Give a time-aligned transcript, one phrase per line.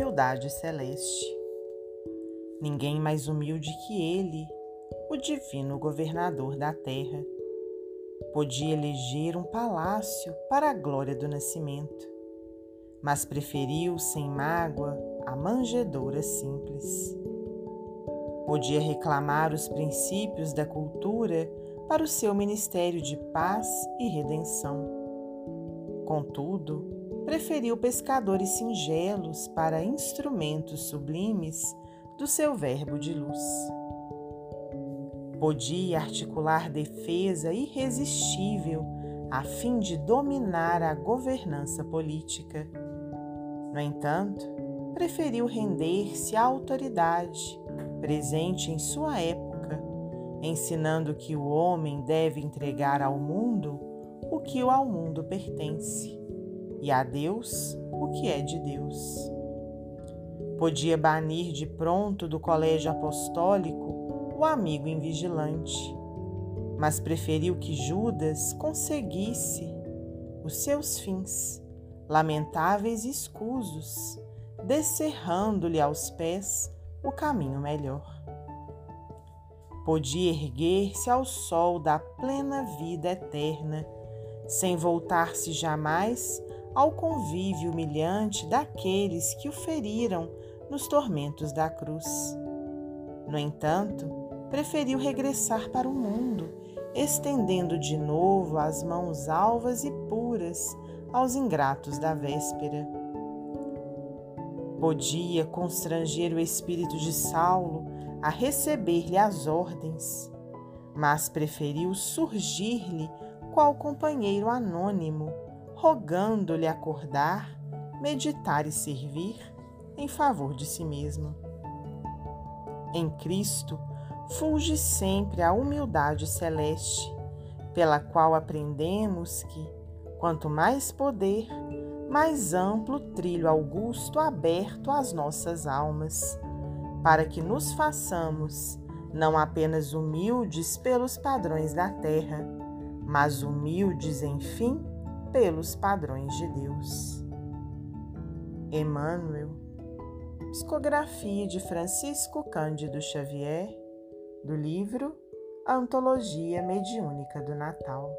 [0.00, 1.26] humildade celeste.
[2.58, 4.46] Ninguém mais humilde que ele,
[5.10, 7.22] o divino governador da terra,
[8.32, 12.08] podia eleger um palácio para a glória do nascimento,
[13.02, 17.14] mas preferiu, sem mágoa, a manjedoura simples.
[18.46, 21.46] Podia reclamar os princípios da cultura
[21.88, 24.88] para o seu ministério de paz e redenção.
[26.06, 26.99] Contudo,
[27.30, 31.62] preferiu pescadores singelos para instrumentos sublimes
[32.18, 33.38] do seu verbo de luz.
[35.38, 38.84] Podia articular defesa irresistível
[39.30, 42.68] a fim de dominar a governança política.
[43.72, 44.44] No entanto,
[44.92, 47.60] preferiu render-se à autoridade
[48.00, 49.80] presente em sua época
[50.42, 53.78] ensinando que o homem deve entregar ao mundo
[54.32, 56.19] o que ao mundo pertence
[56.80, 58.96] e a Deus o que é de Deus.
[60.58, 65.94] Podia banir de pronto do colégio apostólico o amigo invigilante,
[66.78, 69.68] mas preferiu que Judas conseguisse
[70.44, 71.62] os seus fins,
[72.08, 74.20] lamentáveis e escusos,
[74.64, 78.20] descerrando-lhe aos pés o caminho melhor
[79.84, 83.84] podia erguer-se ao sol da plena vida eterna,
[84.46, 86.40] sem voltar-se jamais
[86.74, 90.30] ao convívio humilhante daqueles que o feriram
[90.70, 92.06] nos tormentos da cruz.
[93.26, 94.06] No entanto,
[94.50, 96.48] preferiu regressar para o mundo,
[96.94, 100.76] estendendo de novo as mãos alvas e puras
[101.12, 102.88] aos ingratos da véspera.
[104.80, 107.84] Podia constranger o espírito de Saulo
[108.22, 110.32] a receber-lhe as ordens,
[110.94, 113.08] mas preferiu surgir-lhe
[113.52, 115.32] qual companheiro anônimo,
[115.80, 117.48] rogando-lhe acordar,
[118.02, 119.40] meditar e servir
[119.96, 121.34] em favor de si mesmo.
[122.92, 123.80] Em Cristo
[124.32, 127.10] fulge sempre a humildade celeste,
[127.72, 129.70] pela qual aprendemos que,
[130.18, 131.48] quanto mais poder,
[132.10, 136.38] mais amplo trilho augusto aberto às nossas almas
[137.02, 138.78] para que nos façamos
[139.14, 142.46] não apenas humildes pelos padrões da terra,
[143.02, 144.89] mas humildes, enfim,
[145.32, 147.24] pelos padrões de Deus.
[148.72, 149.50] Emmanuel,
[150.50, 153.68] psicografia de Francisco Cândido Xavier,
[154.44, 155.16] do livro
[155.66, 158.10] Antologia Mediúnica do Natal.